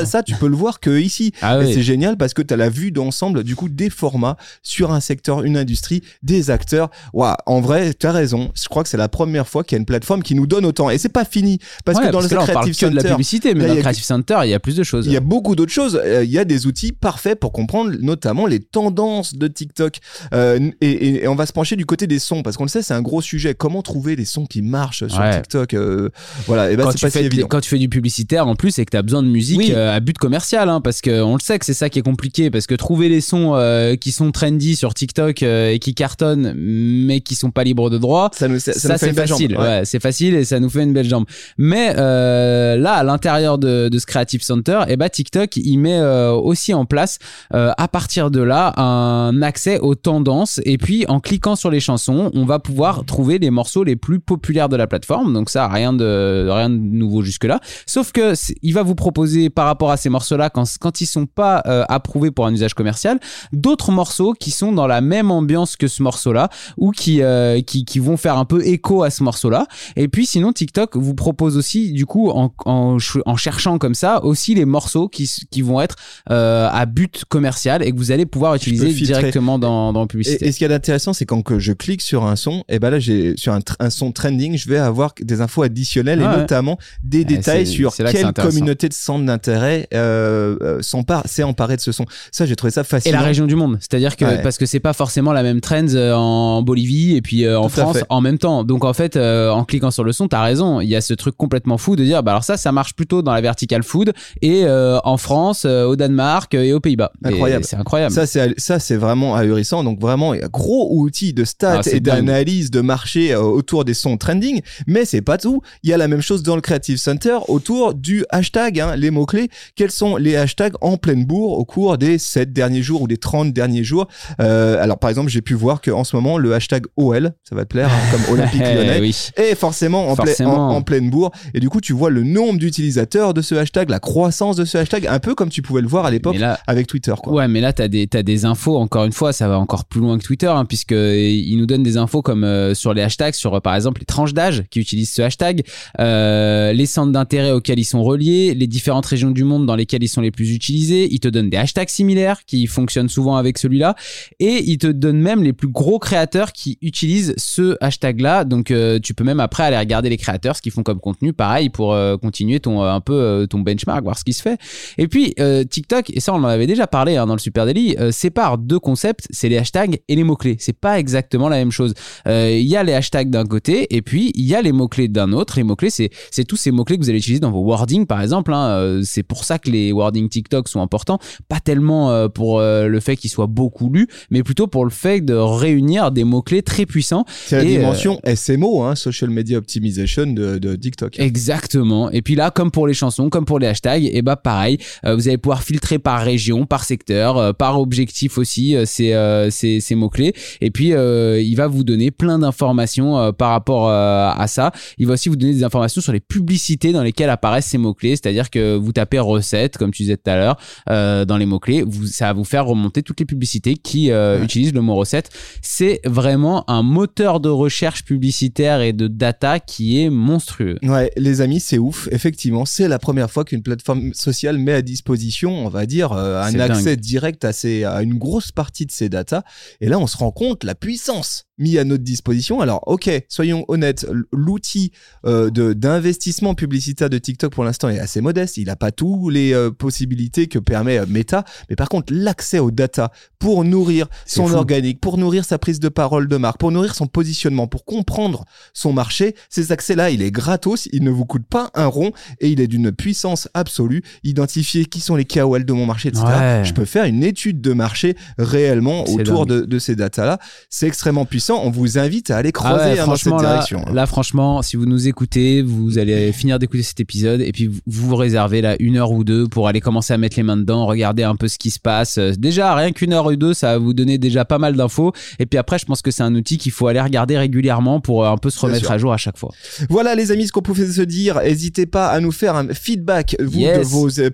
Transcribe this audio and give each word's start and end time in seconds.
et 0.01 0.05
ça, 0.05 0.23
tu 0.23 0.33
peux 0.35 0.47
le 0.47 0.55
voir 0.55 0.79
que 0.79 0.97
ici. 0.97 1.33
Ah 1.43 1.59
oui. 1.59 1.71
c'est 1.71 1.83
génial 1.83 2.17
parce 2.17 2.33
que 2.33 2.41
tu 2.41 2.51
as 2.53 2.57
la 2.57 2.69
vue 2.69 2.91
d'ensemble 2.91 3.43
du 3.43 3.55
coup 3.55 3.69
des 3.75 3.89
formats 3.89 4.37
sur 4.63 4.91
un 4.91 4.99
secteur, 4.99 5.43
une 5.43 5.57
industrie, 5.57 6.01
des 6.23 6.49
acteurs. 6.49 6.89
Waouh, 7.13 7.35
en 7.45 7.61
vrai, 7.61 7.93
tu 7.93 8.07
as 8.07 8.11
raison. 8.11 8.51
Je 8.55 8.67
crois 8.67 8.83
que 8.83 8.89
c'est 8.89 8.97
la 8.97 9.09
première 9.09 9.47
fois 9.47 9.63
qu'il 9.63 9.75
y 9.75 9.77
a 9.77 9.79
une 9.79 9.85
plateforme 9.85 10.23
qui 10.23 10.35
nous 10.35 10.47
donne 10.47 10.65
autant. 10.65 10.89
Et 10.89 10.97
c'est 10.97 11.09
pas 11.09 11.25
fini 11.25 11.59
parce 11.83 11.97
Ouais, 11.99 12.07
que 12.07 12.11
dans 12.11 12.21
le 12.21 12.27
là, 12.27 12.41
on 12.41 12.45
parle 12.45 12.49
Creative 12.71 12.75
que 12.79 12.85
de 12.91 12.95
la 12.95 13.01
Center, 13.01 13.13
publicité, 13.13 13.53
mais 13.53 13.61
là, 13.61 13.67
dans 13.69 13.73
le 13.75 13.81
Creative 13.81 14.03
Center, 14.03 14.39
il 14.43 14.49
y 14.49 14.53
a 14.53 14.59
plus 14.59 14.75
de 14.75 14.83
choses. 14.83 15.05
il 15.05 15.11
y 15.13 15.17
a 15.17 15.21
beaucoup 15.21 15.55
d'autres 15.55 15.71
choses. 15.71 15.99
Euh, 16.03 16.23
Il 16.23 16.31
y 16.31 16.39
a 16.39 16.45
des 16.45 16.65
outils 16.67 16.91
parfaits 16.91 17.39
pour 17.39 17.51
comprendre 17.51 17.91
notamment 18.01 18.45
les 18.47 18.59
tendances 18.59 19.35
de 19.35 19.47
TikTok. 19.47 19.97
Euh, 20.33 20.71
et, 20.81 20.89
et- 20.89 21.23
et 21.23 21.27
on 21.27 21.35
va 21.35 21.45
se 21.45 21.53
pencher 21.53 21.75
du 21.75 21.85
côté 21.85 22.07
des 22.07 22.19
sons 22.19 22.41
parce 22.43 22.57
qu'on 22.57 22.63
le 22.63 22.69
sait, 22.69 22.81
c'est 22.81 22.93
un 22.93 23.01
gros 23.01 23.21
sujet. 23.21 23.53
Comment 23.55 23.81
trouver 23.81 24.15
des 24.15 24.25
sons 24.25 24.45
qui 24.45 24.61
marchent 24.61 25.07
sur 25.07 25.19
Ouais. 25.19 25.35
TikTok 25.41 25.73
euh, 25.73 26.09
Voilà, 26.47 26.71
et 26.71 26.75
ben 26.77 26.83
quand, 26.83 26.91
c'est 26.91 26.97
tu 26.97 27.05
pas 27.05 27.09
si 27.11 27.17
fais, 27.19 27.25
évident. 27.25 27.47
quand 27.47 27.61
tu 27.61 27.69
fais 27.69 27.77
du 27.77 27.89
publicitaire 27.89 28.47
en 28.47 28.55
plus 28.55 28.77
et 28.79 28.85
que 28.85 28.91
tu 28.91 28.97
as 28.97 29.01
besoin 29.01 29.23
de 29.23 29.27
musique 29.27 29.57
Oui. 29.57 29.71
euh, 29.73 29.95
à 29.95 29.99
but 29.99 30.17
commercial 30.17 30.69
hein, 30.69 30.81
parce 30.81 31.01
que 31.01 31.21
on 31.21 31.35
le 31.35 31.39
sait 31.41 31.57
que 31.59 31.65
c'est 31.65 31.73
ça 31.73 31.89
qui 31.89 31.99
est 31.99 32.03
compliqué 32.03 32.49
parce 32.49 32.67
que 32.67 32.75
trouver 32.75 33.09
les 33.09 33.21
sons 33.21 33.55
euh, 33.65 33.95
qui 33.95 34.11
sont 34.11 34.31
trendy 34.31 34.75
sur 34.75 34.93
TikTok 34.93 35.43
euh, 35.43 35.71
et 35.71 35.79
qui 35.79 35.93
cartonnent 35.93 36.53
mais 36.55 37.21
qui 37.21 37.35
sont 37.35 37.51
pas 37.51 37.63
libres 37.63 37.89
de 37.89 37.97
droit 37.97 38.29
Ça 38.33 38.47
nous, 38.47 38.59
ça, 38.59 38.73
ça 38.73 38.89
ça, 38.89 38.97
c'est 38.97 39.09
une 39.09 39.15
belle 39.15 39.27
jambe. 39.27 39.37
facile, 39.39 39.57
Ouais. 39.57 39.63
ouais, 39.63 39.81
c'est 39.85 39.99
facile 40.01 40.35
et 40.35 40.45
ça 40.45 40.59
nous 40.59 40.69
fait 40.69 40.83
une 40.83 40.93
belle 40.93 41.07
jambe. 41.09 41.25
Mais 41.57 41.93
euh, 41.97 42.75
là, 42.77 42.93
à 42.93 43.03
l'intérieur 43.03 43.57
de, 43.57 43.89
de 43.89 43.99
ce 43.99 44.05
Creative 44.05 44.41
Center, 44.43 44.81
et 44.87 44.97
bah 44.97 45.09
TikTok, 45.09 45.57
il 45.57 45.77
met 45.77 45.99
aussi 46.01 46.73
en 46.73 46.85
place 46.85 47.17
à 47.51 47.87
partir 47.87 48.31
de 48.31 48.41
là 48.41 48.73
un 48.79 49.41
accès 49.41 49.79
aux 49.79 49.95
tendances 49.95 50.59
et 50.65 50.77
puis 50.77 51.05
en 51.07 51.19
cliquant 51.19 51.55
sur 51.55 51.71
les 51.71 51.79
chansons, 51.79 52.31
on 52.33 52.45
va 52.45 52.59
pouvoir 52.59 53.05
trouver 53.05 53.39
les 53.39 53.49
morceaux 53.49 53.83
les 53.83 53.95
plus 53.95 54.19
populaires 54.19 54.69
de 54.69 54.75
la 54.75 54.87
plateforme. 54.87 55.33
Donc 55.33 55.49
ça, 55.49 55.67
rien 55.67 55.93
de 55.93 56.47
rien 56.49 56.69
de 56.69 56.75
nouveau 56.77 57.21
jusque 57.21 57.45
là. 57.45 57.59
Sauf 57.85 58.11
que 58.11 58.33
il 58.61 58.73
va 58.73 58.83
vous 58.83 58.95
proposer 58.95 59.49
par 59.49 59.65
rapport 59.65 59.91
à 59.91 59.97
ces 59.97 60.09
morceaux-là 60.09 60.49
quand 60.49 60.65
quand 60.79 61.01
ils 61.01 61.05
sont 61.07 61.25
pas 61.25 61.57
approuvés 61.89 62.31
pour 62.31 62.45
un 62.45 62.53
usage 62.53 62.73
commercial, 62.73 63.19
d'autres 63.55 63.91
morceaux 63.91 64.33
qui 64.33 64.51
sont 64.51 64.71
dans 64.71 64.87
la 64.87 65.01
même 65.01 65.31
ambiance 65.31 65.75
que 65.75 65.87
ce 65.87 66.03
morceau-là 66.03 66.49
ou 66.77 66.91
qui, 66.91 67.21
euh, 67.21 67.61
qui, 67.61 67.85
qui 67.85 67.99
vont 67.99 68.17
faire 68.17 68.37
un 68.37 68.45
peu 68.45 68.65
écho 68.65 69.03
à 69.03 69.09
ce 69.09 69.23
morceau-là. 69.23 69.67
Et 69.95 70.07
puis 70.07 70.25
sinon, 70.25 70.51
TikTok 70.53 70.95
vous 70.97 71.15
propose 71.15 71.57
aussi, 71.57 71.91
du 71.91 72.05
coup, 72.05 72.29
en, 72.29 72.53
en, 72.65 72.99
ch- 72.99 73.21
en 73.25 73.35
cherchant 73.35 73.77
comme 73.77 73.95
ça, 73.95 74.23
aussi 74.23 74.55
les 74.55 74.65
morceaux 74.65 75.07
qui, 75.07 75.29
qui 75.49 75.61
vont 75.61 75.81
être 75.81 75.95
euh, 76.31 76.67
à 76.71 76.85
but 76.85 77.23
commercial 77.29 77.81
et 77.83 77.91
que 77.91 77.97
vous 77.97 78.11
allez 78.11 78.25
pouvoir 78.25 78.55
utiliser 78.55 78.87
directement 78.93 79.59
dans, 79.59 79.93
dans 79.93 80.01
la 80.01 80.07
publicité. 80.07 80.45
Et, 80.45 80.49
et 80.49 80.51
ce 80.51 80.57
qui 80.57 80.63
est 80.65 80.73
intéressant, 80.73 81.13
c'est 81.13 81.25
quand 81.25 81.41
que 81.41 81.59
je 81.59 81.73
clique 81.73 82.01
sur 82.01 82.25
un 82.25 82.35
son, 82.35 82.63
et 82.69 82.79
ben 82.79 82.89
là, 82.89 82.99
j'ai 82.99 83.35
sur 83.37 83.53
un, 83.53 83.89
son 83.89 84.11
trending, 84.11 84.57
je 84.57 84.67
vais 84.69 84.77
avoir 84.77 85.13
des 85.21 85.41
infos 85.41 85.63
additionnelles 85.63 86.19
Ah 86.21 86.25
et 86.25 86.35
ouais. 86.35 86.41
notamment 86.41 86.77
des 87.03 87.19
Ouais, 87.19 87.23
détails 87.25 87.65
sur 87.67 87.95
quelle 87.95 88.33
communauté 88.33 88.89
de 88.89 88.93
centres 88.93 89.25
d'intérêt 89.25 89.87
euh, 89.93 90.81
s'empare, 90.81 91.23
s'est 91.27 91.43
emparée 91.43 91.75
de 91.77 91.81
ce 91.81 91.91
son. 91.91 92.05
Ça, 92.31 92.45
j'ai 92.45 92.55
trouvé 92.55 92.71
ça 92.71 92.81
Et 92.81 92.83
fascinant. 92.83 93.19
la 93.19 93.23
région 93.25 93.44
du 93.47 93.55
monde, 93.55 93.77
c'est-à-dire 93.79 94.15
que 94.15 94.25
Ouais. 94.25 94.41
parce 94.41 94.57
que 94.57 94.65
c'est 94.65 94.79
pas 94.79 94.93
forcément 94.93 95.33
la 95.33 95.43
même 95.43 95.61
trend 95.61 95.87
euh, 95.93 96.13
en 96.13 96.61
Bolivie 96.61 97.15
et 97.15 97.21
puis 97.21 97.45
euh, 97.45 97.59
en 97.59 97.63
Tout 97.69 97.69
France 97.81 97.97
en 98.09 98.21
même 98.21 98.37
temps. 98.37 98.63
Donc 98.63 98.83
en 98.85 98.93
fait, 98.93 99.15
euh, 99.15 99.49
en 99.51 99.63
cliquant 99.65 99.91
sur 99.91 100.03
le 100.03 100.11
son, 100.11 100.27
t'as 100.27 100.41
raison. 100.43 100.81
Il 100.81 100.87
y 100.89 100.95
a 100.95 101.01
ce 101.01 101.13
truc 101.13 101.35
complètement 101.37 101.77
fou 101.77 101.95
de 101.95 102.03
dire, 102.03 102.23
bah 102.23 102.31
alors 102.31 102.43
ça, 102.43 102.57
ça 102.57 102.71
marche 102.71 102.93
plutôt 102.93 103.21
dans 103.21 103.33
la 103.33 103.41
vertical 103.41 103.83
food 103.83 104.13
et 104.41 104.63
euh, 104.65 104.99
en 105.03 105.17
France, 105.17 105.63
euh, 105.65 105.85
au 105.85 105.95
Danemark 105.95 106.53
et 106.53 106.73
aux 106.73 106.79
Pays-Bas. 106.79 107.11
Incroyable. 107.23 107.65
C'est 107.65 107.75
incroyable. 107.75 108.13
Ça, 108.13 108.25
c'est 108.25 108.53
ça, 108.59 108.79
c'est 108.79 108.95
vraiment 108.97 109.35
ahurissant. 109.35 109.83
Donc 109.83 109.99
vraiment, 109.99 110.33
il 110.33 110.41
y 110.41 110.43
a 110.43 110.47
gros 110.47 110.89
outil 110.91 111.33
de 111.33 111.43
stats 111.43 111.81
Ah, 111.85 111.89
et 111.91 111.99
d'analyse 111.99 112.71
de 112.71 112.81
marché 112.81 113.35
autour 113.35 113.85
des 113.85 113.93
sons 113.93 114.17
trending. 114.17 114.61
Mais 114.87 115.05
c'est 115.05 115.21
pas 115.21 115.37
tout. 115.37 115.61
Il 115.83 115.89
y 115.89 115.93
a 115.93 115.97
la 115.97 116.07
même 116.07 116.21
chose 116.21 116.43
dans 116.43 116.55
le 116.55 116.61
Creative 116.61 116.97
Center 116.97 117.37
autour 117.47 117.93
du 117.93 118.25
hashtag, 118.29 118.79
hein, 118.79 118.95
les 118.95 119.11
mots 119.11 119.25
clés. 119.25 119.49
Quels 119.75 119.91
sont 119.91 120.15
les 120.17 120.35
hashtags 120.35 120.73
en 120.81 120.97
pleine 120.97 121.25
bourre 121.25 121.57
au 121.57 121.65
cours 121.65 121.97
des 121.97 122.17
7 122.17 122.53
derniers 122.53 122.81
jours 122.81 123.01
ou 123.01 123.07
des 123.07 123.17
30 123.17 123.34
derniers 123.43 123.83
jours 123.83 124.07
Euh, 124.39 124.81
Alors 124.81 124.99
par 124.99 125.09
exemple, 125.09 125.29
j'ai 125.29 125.41
pu 125.41 125.53
voir 125.55 125.81
qu'en 125.81 126.03
ce 126.05 126.15
moment, 126.15 126.37
le 126.37 126.53
hashtag 126.53 126.85
OL, 126.95 127.33
ça 127.43 127.55
va 127.55 127.63
te 127.65 127.69
plaire, 127.69 127.89
hein, 127.91 128.11
comme 128.11 128.33
Olympique 128.35 128.61
Eh 128.65 128.73
Lyonnais. 128.75 128.99
oui. 129.01 129.15
Et 129.37 129.55
forcément 129.55 130.07
en, 130.09 130.15
plein- 130.15 130.25
Forcément. 130.27 130.69
en, 130.69 130.75
en 130.77 130.81
pleine 130.81 131.09
bourre. 131.09 131.31
Et 131.53 131.59
du 131.59 131.67
coup, 131.69 131.81
tu 131.81 131.91
vois 131.93 132.09
le 132.09 132.23
nombre 132.23 132.59
d'utilisateurs 132.59 133.33
de 133.33 133.41
ce 133.41 133.55
hashtag, 133.55 133.89
la 133.89 133.99
croissance 133.99 134.55
de 134.55 134.63
ce 134.63 134.77
hashtag, 134.77 135.07
un 135.07 135.19
peu 135.19 135.35
comme 135.35 135.49
tu 135.49 135.61
pouvais 135.61 135.81
le 135.81 135.87
voir 135.87 136.05
à 136.05 136.11
l'époque 136.11 136.37
avec 136.67 136.87
Twitter. 136.87 137.13
Quoi. 137.21 137.33
Ouais, 137.33 137.47
mais 137.47 137.59
là, 137.61 137.73
des, 137.73 138.07
t'as 138.07 138.23
des 138.23 138.45
infos, 138.45 138.77
encore 138.77 139.03
une 139.05 139.11
fois, 139.11 139.33
ça 139.33 139.47
va 139.47 139.57
encore 139.59 139.85
plus 139.85 139.99
loin 140.01 140.17
que 140.17 140.23
Twitter, 140.23 140.47
hein, 140.47 140.65
puisque 140.65 140.91
il 140.91 141.55
nous 141.57 141.65
donne 141.65 141.83
des 141.83 141.97
infos 141.97 142.21
comme 142.21 142.43
euh, 142.43 142.73
sur 142.73 142.93
les 142.93 143.01
hashtags, 143.01 143.33
sur 143.33 143.55
euh, 143.55 143.59
par 143.59 143.75
exemple 143.75 143.99
les 144.01 144.05
tranches 144.05 144.33
d'âge 144.33 144.63
qui 144.69 144.79
utilisent 144.79 145.11
ce 145.11 145.21
hashtag, 145.23 145.63
euh, 145.99 146.73
les 146.73 146.85
centres 146.85 147.11
d'intérêt 147.11 147.51
auxquels 147.51 147.79
ils 147.79 147.83
sont 147.85 148.03
reliés, 148.03 148.53
les 148.53 148.67
différentes 148.67 149.05
régions 149.05 149.31
du 149.31 149.43
monde 149.43 149.65
dans 149.65 149.75
lesquelles 149.75 150.03
ils 150.03 150.07
sont 150.09 150.21
les 150.21 150.31
plus 150.31 150.53
utilisés. 150.53 151.07
Il 151.11 151.19
te 151.19 151.27
donne 151.27 151.49
des 151.49 151.57
hashtags 151.57 151.89
similaires 151.89 152.39
qui 152.45 152.67
fonctionnent 152.67 153.09
souvent 153.09 153.24
avec 153.33 153.57
celui-là, 153.57 153.95
et 154.39 154.63
il 154.69 154.77
te 154.77 154.87
donne 154.87 155.19
même 155.19 155.43
les 155.43 155.53
plus 155.53 155.67
gros 155.67 155.99
créateurs 155.99 156.51
qui 156.51 156.77
utilisent 156.81 157.33
ce 157.37 157.75
hashtag-là. 157.81 158.43
Donc, 158.43 158.71
euh, 158.71 158.99
tu 158.99 159.13
peux 159.13 159.23
même 159.23 159.39
après 159.39 159.63
aller 159.63 159.77
regarder 159.77 160.09
les 160.09 160.17
créateurs, 160.17 160.55
ce 160.55 160.61
qu'ils 160.61 160.71
font 160.71 160.83
comme 160.83 160.99
contenu, 160.99 161.33
pareil, 161.33 161.69
pour 161.69 161.93
euh, 161.93 162.17
continuer 162.17 162.59
ton 162.59 162.83
euh, 162.83 162.91
un 162.91 163.01
peu 163.01 163.47
ton 163.49 163.59
benchmark, 163.59 164.03
voir 164.03 164.17
ce 164.17 164.23
qui 164.23 164.33
se 164.33 164.41
fait. 164.41 164.57
Et 164.97 165.07
puis 165.07 165.33
TikTok, 165.69 166.09
et 166.11 166.19
ça 166.19 166.33
on 166.33 166.37
en 166.37 166.45
avait 166.45 166.67
déjà 166.67 166.87
parlé 166.87 167.15
hein, 167.15 167.25
dans 167.25 167.33
le 167.33 167.39
Super 167.39 167.65
Daily, 167.65 167.95
sépare 168.11 168.57
deux 168.57 168.79
concepts, 168.79 169.27
c'est 169.29 169.49
les 169.49 169.57
hashtags 169.57 169.99
et 170.07 170.15
les 170.15 170.23
mots-clés. 170.23 170.57
C'est 170.59 170.77
pas 170.77 170.99
exactement 170.99 171.49
la 171.49 171.57
même 171.57 171.71
chose. 171.71 171.93
Il 172.25 172.67
y 172.67 172.75
a 172.75 172.83
les 172.83 172.93
hashtags 172.93 173.29
d'un 173.29 173.45
côté 173.45 173.95
et 173.95 174.01
puis 174.01 174.31
il 174.35 174.45
y 174.45 174.55
a 174.55 174.61
les 174.61 174.71
mots-clés 174.71 175.07
d'un 175.07 175.31
autre. 175.33 175.53
Les 175.57 175.63
mots-clés, 175.63 175.89
c'est, 175.89 176.09
c'est 176.31 176.43
tous 176.43 176.55
ces 176.55 176.71
mots-clés 176.71 176.97
que 176.97 177.03
vous 177.03 177.09
allez 177.09 177.19
utiliser 177.19 177.39
dans 177.39 177.51
vos 177.51 177.63
wordings 177.63 178.05
par 178.05 178.21
exemple. 178.21 178.53
hein. 178.53 179.01
C'est 179.03 179.23
pour 179.23 179.43
ça 179.43 179.59
que 179.59 179.69
les 179.69 179.91
wordings 179.91 180.29
TikTok 180.29 180.67
sont 180.67 180.81
importants. 180.81 181.19
Pas 181.47 181.59
tellement 181.59 182.29
pour 182.29 182.59
le, 182.59 182.99
fait 183.05 183.15
qu'il 183.15 183.29
soit 183.29 183.47
beaucoup 183.47 183.89
lu, 183.91 184.07
mais 184.29 184.43
plutôt 184.43 184.67
pour 184.67 184.83
le 184.85 184.91
fait 184.91 185.21
de 185.21 185.33
réunir 185.33 186.11
des 186.11 186.23
mots-clés 186.23 186.63
très 186.63 186.85
puissants. 186.85 187.25
C'est 187.45 187.57
la 187.57 187.63
euh, 187.63 187.65
dimension 187.65 188.19
SMO, 188.35 188.83
hein, 188.83 188.95
Social 188.95 189.29
Media 189.29 189.57
Optimization 189.57 190.27
de, 190.27 190.57
de 190.57 190.75
TikTok. 190.75 191.19
Exactement. 191.19 192.09
Et 192.11 192.21
puis 192.21 192.35
là, 192.35 192.51
comme 192.51 192.71
pour 192.71 192.87
les 192.87 192.93
chansons, 192.93 193.29
comme 193.29 193.45
pour 193.45 193.59
les 193.59 193.67
hashtags, 193.67 194.03
et 194.11 194.21
bah 194.21 194.35
pareil, 194.35 194.77
euh, 195.05 195.15
vous 195.15 195.27
allez 195.27 195.37
pouvoir 195.37 195.63
filtrer 195.63 195.99
par 195.99 196.21
région, 196.21 196.65
par 196.65 196.83
secteur, 196.83 197.37
euh, 197.37 197.53
par 197.53 197.79
objectif 197.79 198.37
aussi 198.37 198.75
euh, 198.75 198.85
ces, 198.85 199.13
euh, 199.13 199.49
ces, 199.49 199.79
ces 199.79 199.95
mots-clés. 199.95 200.33
Et 200.61 200.71
puis, 200.71 200.93
euh, 200.93 201.39
il 201.41 201.55
va 201.55 201.67
vous 201.67 201.83
donner 201.83 202.11
plein 202.11 202.39
d'informations 202.39 203.17
euh, 203.17 203.31
par 203.31 203.51
rapport 203.51 203.89
à 203.89 204.47
ça. 204.47 204.71
Il 204.97 205.07
va 205.07 205.13
aussi 205.13 205.29
vous 205.29 205.35
donner 205.35 205.53
des 205.53 205.63
informations 205.63 206.01
sur 206.01 206.11
les 206.13 206.19
publicités 206.19 206.91
dans 206.91 207.03
lesquelles 207.03 207.29
apparaissent 207.29 207.67
ces 207.67 207.77
mots-clés. 207.77 208.15
C'est-à-dire 208.15 208.49
que 208.49 208.75
vous 208.75 208.91
tapez 208.91 209.19
recette, 209.19 209.77
comme 209.77 209.91
tu 209.91 210.03
disais 210.03 210.17
tout 210.17 210.29
à 210.29 210.35
l'heure, 210.35 210.57
euh, 210.89 211.25
dans 211.25 211.37
les 211.37 211.45
mots-clés, 211.45 211.83
vous, 211.85 212.07
ça 212.07 212.27
va 212.27 212.33
vous 212.33 212.43
faire 212.43 212.65
remonter 212.65 212.94
toutes 213.01 213.19
les 213.19 213.25
publicités 213.25 213.75
qui 213.75 214.11
euh, 214.11 214.37
Ouais. 214.39 214.43
utilisent 214.45 214.73
le 214.73 214.81
mot 214.81 214.95
recette. 214.95 215.29
C'est 215.61 215.99
vraiment 216.05 216.69
un 216.69 216.83
moteur 216.83 217.39
de 217.39 217.49
recherche 217.49 218.03
publicitaire 218.05 218.81
et 218.81 218.93
de 218.93 219.07
data 219.07 219.59
qui 219.59 220.01
est 220.01 220.09
monstrueux. 220.09 220.77
Ouais, 220.83 221.11
les 221.17 221.41
amis, 221.41 221.59
c'est 221.59 221.77
ouf. 221.77 222.07
Effectivement, 222.11 222.65
c'est 222.65 222.87
la 222.87 222.99
première 222.99 223.29
fois 223.31 223.45
qu'une 223.45 223.61
plateforme 223.63 224.13
sociale 224.13 224.57
met 224.57 224.73
à 224.73 224.81
disposition, 224.81 225.51
on 225.65 225.69
va 225.69 225.85
dire, 225.85 226.11
euh, 226.11 226.41
un 226.41 226.59
accès 226.59 226.95
direct 226.97 227.45
à, 227.45 227.53
ces, 227.53 227.83
à 227.83 228.01
une 228.01 228.17
grosse 228.17 228.51
partie 228.51 228.85
de 228.85 228.91
ces 228.91 229.09
datas. 229.09 229.43
Et 229.81 229.87
là, 229.89 229.99
on 229.99 230.07
se 230.07 230.17
rend 230.17 230.31
compte 230.31 230.63
la 230.63 230.75
puissance 230.75 231.43
mise 231.57 231.77
à 231.77 231.85
notre 231.85 232.03
disposition. 232.03 232.59
Alors, 232.59 232.83
ok, 232.87 233.09
soyons 233.29 233.63
honnêtes, 233.69 234.05
l'outil 234.33 234.91
euh, 235.25 235.49
de- 235.49 235.71
d'investissement 235.73 236.53
publicitaire 236.53 237.09
de 237.09 237.17
TikTok 237.17 237.53
pour 237.53 237.63
l'instant 237.63 237.87
est 237.89 237.99
assez 237.99 238.19
modeste. 238.19 238.57
Il 238.57 238.65
n'a 238.65 238.75
pas 238.75 238.91
toutes 238.91 239.31
les 239.31 239.53
euh, 239.53 239.71
possibilités 239.71 240.47
que 240.47 240.59
permet 240.59 241.05
Meta, 241.05 241.45
mais 241.69 241.75
par 241.77 241.87
contre, 241.87 242.13
l'accès 242.13 242.59
aux 242.59 242.71
data 242.85 243.11
pour 243.39 243.63
nourrir 243.63 244.07
son 244.25 244.47
fou. 244.47 244.55
organique, 244.55 244.99
pour 244.99 245.17
nourrir 245.17 245.45
sa 245.45 245.57
prise 245.57 245.79
de 245.79 245.89
parole 245.89 246.27
de 246.27 246.37
marque, 246.37 246.57
pour 246.57 246.71
nourrir 246.71 246.95
son 246.95 247.07
positionnement, 247.07 247.67
pour 247.67 247.85
comprendre 247.85 248.45
son 248.73 248.93
marché, 248.93 249.35
ces 249.49 249.71
accès-là, 249.71 250.09
il 250.09 250.21
est 250.21 250.31
gratos, 250.31 250.87
il 250.91 251.03
ne 251.03 251.09
vous 251.11 251.25
coûte 251.25 251.45
pas 251.49 251.69
un 251.75 251.85
rond 251.87 252.11
et 252.39 252.49
il 252.49 252.59
est 252.61 252.67
d'une 252.67 252.91
puissance 252.91 253.47
absolue. 253.53 254.01
Identifier 254.23 254.85
qui 254.85 254.99
sont 254.99 255.15
les 255.15 255.25
KOL 255.25 255.65
de 255.65 255.73
mon 255.73 255.85
marché, 255.85 256.09
etc. 256.09 256.23
Ouais. 256.27 256.61
Je 256.63 256.73
peux 256.73 256.85
faire 256.85 257.05
une 257.05 257.23
étude 257.23 257.61
de 257.61 257.73
marché 257.73 258.15
réellement 258.37 259.03
autour 259.09 259.45
de, 259.45 259.61
de 259.61 259.79
ces 259.79 259.95
datas-là. 259.95 260.39
C'est 260.69 260.87
extrêmement 260.87 261.25
puissant. 261.25 261.61
On 261.63 261.69
vous 261.69 261.97
invite 261.97 262.31
à 262.31 262.37
aller 262.37 262.51
creuser 262.51 262.75
Ah 262.79 262.87
ouais, 262.93 262.99
hein, 262.99 263.05
dans 263.07 263.15
cette 263.15 263.29
franchement, 263.29 263.41
là, 263.41 263.49
direction. 263.53 263.83
hein. 263.87 263.93
là, 263.93 264.05
franchement, 264.05 264.61
si 264.61 264.75
vous 264.75 264.85
nous 264.85 265.07
écoutez, 265.07 265.61
vous 265.61 265.97
allez 265.97 266.31
finir 266.31 266.59
d'écouter 266.59 266.83
cet 266.83 266.99
épisode 266.99 267.41
et 267.41 267.51
puis 267.51 267.67
vous 267.67 267.81
vous 267.85 268.15
réservez 268.15 268.61
là 268.61 268.75
une 268.79 268.97
heure 268.97 269.11
ou 269.11 269.23
deux 269.23 269.47
pour 269.47 269.67
aller 269.67 269.81
commencer 269.81 270.13
à 270.13 270.17
mettre 270.17 270.37
les 270.37 270.43
mains 270.43 270.57
dedans, 270.57 270.85
regarder 270.85 271.23
un 271.23 271.35
peu 271.35 271.47
ce 271.47 271.57
qui 271.57 271.69
se 271.71 271.79
passe. 271.79 272.17
Euh, 272.17 272.31
Rien 272.75 272.91
qu'une 272.91 273.13
heure 273.13 273.25
ou 273.27 273.35
deux, 273.35 273.53
ça 273.53 273.73
va 273.73 273.77
vous 273.77 273.93
donner 273.93 274.17
déjà 274.17 274.45
pas 274.45 274.57
mal 274.57 274.75
d'infos. 274.75 275.13
Et 275.39 275.45
puis 275.45 275.57
après, 275.57 275.79
je 275.79 275.85
pense 275.85 276.01
que 276.01 276.11
c'est 276.11 276.23
un 276.23 276.33
outil 276.35 276.57
qu'il 276.57 276.71
faut 276.71 276.87
aller 276.87 277.01
regarder 277.01 277.37
régulièrement 277.37 277.99
pour 277.99 278.25
euh, 278.25 278.29
un 278.31 278.37
peu 278.37 278.49
se 278.49 278.59
remettre 278.59 278.91
à 278.91 278.97
jour 278.97 279.13
à 279.13 279.17
chaque 279.17 279.37
fois. 279.37 279.51
Voilà 279.89 280.15
les 280.15 280.31
amis 280.31 280.47
ce 280.47 280.51
qu'on 280.51 280.61
pouvait 280.61 280.87
se 280.87 281.01
dire. 281.01 281.39
N'hésitez 281.41 281.85
pas 281.85 282.07
à 282.07 282.19
nous 282.19 282.31
faire 282.31 282.55
un 282.55 282.67
feedback 282.73 283.35
vous 283.39 283.59
Yes. 283.59 283.79
de 283.79 283.83
vos 283.85 284.19
euh, 284.19 284.29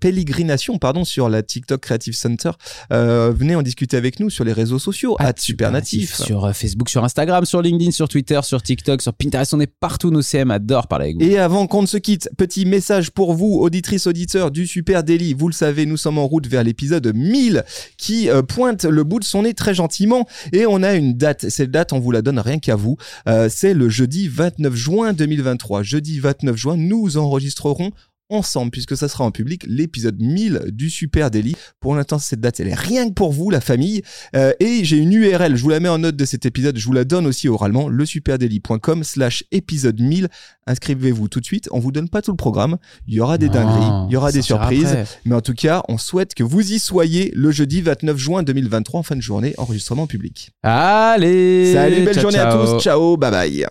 pérégrinations 0.00 0.78
pardon 0.78 1.04
sur 1.04 1.28
la 1.28 1.42
TikTok 1.42 1.80
Creative 1.80 2.14
Center. 2.14 2.50
Euh, 2.92 3.32
venez 3.36 3.54
en 3.56 3.62
discuter 3.62 3.96
avec 3.96 4.20
nous 4.20 4.30
sur 4.30 4.44
les 4.44 4.52
réseaux 4.52 4.78
sociaux 4.78 5.16
at 5.18 5.34
Supernatif. 5.36 6.14
Sur 6.14 6.54
Facebook, 6.54 6.88
sur 6.88 7.04
Instagram, 7.04 7.44
sur 7.44 7.62
LinkedIn, 7.62 7.90
sur 7.90 8.08
Twitter, 8.08 8.40
sur 8.42 8.62
TikTok, 8.62 9.02
sur 9.02 9.12
Pinterest. 9.12 9.52
On 9.54 9.60
est 9.60 9.66
partout. 9.80 10.10
Nos 10.10 10.22
CM 10.22 10.50
adorent 10.50 10.86
parler 10.86 11.06
avec 11.06 11.16
vous. 11.16 11.22
Et 11.22 11.38
avant 11.38 11.66
qu'on 11.66 11.82
ne 11.82 11.86
se 11.86 11.96
quitte, 11.96 12.30
petit 12.36 12.64
message 12.64 13.10
pour 13.10 13.34
vous, 13.34 13.58
auditrices, 13.60 14.06
auditeurs 14.06 14.50
du 14.50 14.66
Super 14.66 15.02
Daily. 15.02 15.34
Vous 15.34 15.48
le 15.48 15.52
savez, 15.54 15.86
nous 15.86 15.96
sommes 15.96 16.18
en 16.18 16.26
route 16.26 16.46
vers 16.46 16.62
l'épisode 16.62 17.12
1000 17.14 17.55
qui 17.96 18.28
euh, 18.28 18.42
pointe 18.42 18.84
le 18.84 19.04
bout 19.04 19.20
de 19.20 19.24
son 19.24 19.42
nez 19.42 19.54
très 19.54 19.74
gentiment. 19.74 20.26
Et 20.52 20.66
on 20.66 20.82
a 20.82 20.94
une 20.94 21.14
date. 21.14 21.48
Cette 21.48 21.70
date, 21.70 21.92
on 21.92 21.98
vous 21.98 22.10
la 22.10 22.22
donne 22.22 22.38
rien 22.38 22.58
qu'à 22.58 22.76
vous. 22.76 22.96
Euh, 23.28 23.48
C'est 23.50 23.74
le 23.74 23.88
jeudi 23.88 24.28
29 24.28 24.74
juin 24.74 25.12
2023. 25.12 25.82
Jeudi 25.82 26.18
29 26.18 26.56
juin, 26.56 26.76
nous 26.76 27.16
enregistrerons 27.16 27.92
ensemble, 28.30 28.70
puisque 28.70 28.96
ça 28.96 29.08
sera 29.08 29.24
en 29.24 29.30
public, 29.30 29.64
l'épisode 29.68 30.20
1000 30.20 30.66
du 30.72 30.90
Super 30.90 31.30
Daily. 31.30 31.56
Pour 31.80 31.94
l'instant, 31.94 32.18
cette 32.18 32.40
date, 32.40 32.60
elle 32.60 32.68
est 32.68 32.74
rien 32.74 33.08
que 33.08 33.14
pour 33.14 33.32
vous, 33.32 33.50
la 33.50 33.60
famille. 33.60 34.02
Euh, 34.34 34.52
et 34.60 34.84
j'ai 34.84 34.96
une 34.96 35.12
URL, 35.12 35.56
je 35.56 35.62
vous 35.62 35.70
la 35.70 35.80
mets 35.80 35.88
en 35.88 35.98
note 35.98 36.16
de 36.16 36.24
cet 36.24 36.46
épisode, 36.46 36.76
je 36.76 36.84
vous 36.86 36.92
la 36.92 37.04
donne 37.04 37.26
aussi 37.26 37.48
oralement, 37.48 37.88
lesuperdaily.com 37.88 39.04
slash 39.04 39.44
épisode 39.52 40.00
1000. 40.00 40.28
Inscrivez-vous 40.66 41.28
tout 41.28 41.40
de 41.40 41.44
suite, 41.44 41.68
on 41.70 41.78
vous 41.78 41.92
donne 41.92 42.08
pas 42.08 42.22
tout 42.22 42.32
le 42.32 42.36
programme, 42.36 42.76
il 43.06 43.14
y 43.14 43.20
aura 43.20 43.38
des 43.38 43.48
dingueries, 43.48 44.08
il 44.08 44.12
y 44.12 44.16
aura 44.16 44.32
des 44.32 44.42
surprises, 44.42 44.86
après. 44.86 45.06
mais 45.24 45.36
en 45.36 45.40
tout 45.40 45.54
cas, 45.54 45.82
on 45.88 45.96
souhaite 45.96 46.34
que 46.34 46.42
vous 46.42 46.72
y 46.72 46.80
soyez 46.80 47.30
le 47.36 47.52
jeudi 47.52 47.82
29 47.82 48.16
juin 48.16 48.42
2023 48.42 49.00
en 49.00 49.02
fin 49.04 49.14
de 49.14 49.20
journée, 49.20 49.54
enregistrement 49.58 50.08
public. 50.08 50.50
Allez 50.64 51.72
Salut, 51.72 52.04
belle 52.04 52.14
ciao, 52.14 52.22
journée 52.22 52.38
à 52.38 52.52
tous, 52.52 52.82
ciao, 52.82 53.16
bye 53.16 53.30
bye. 53.30 53.66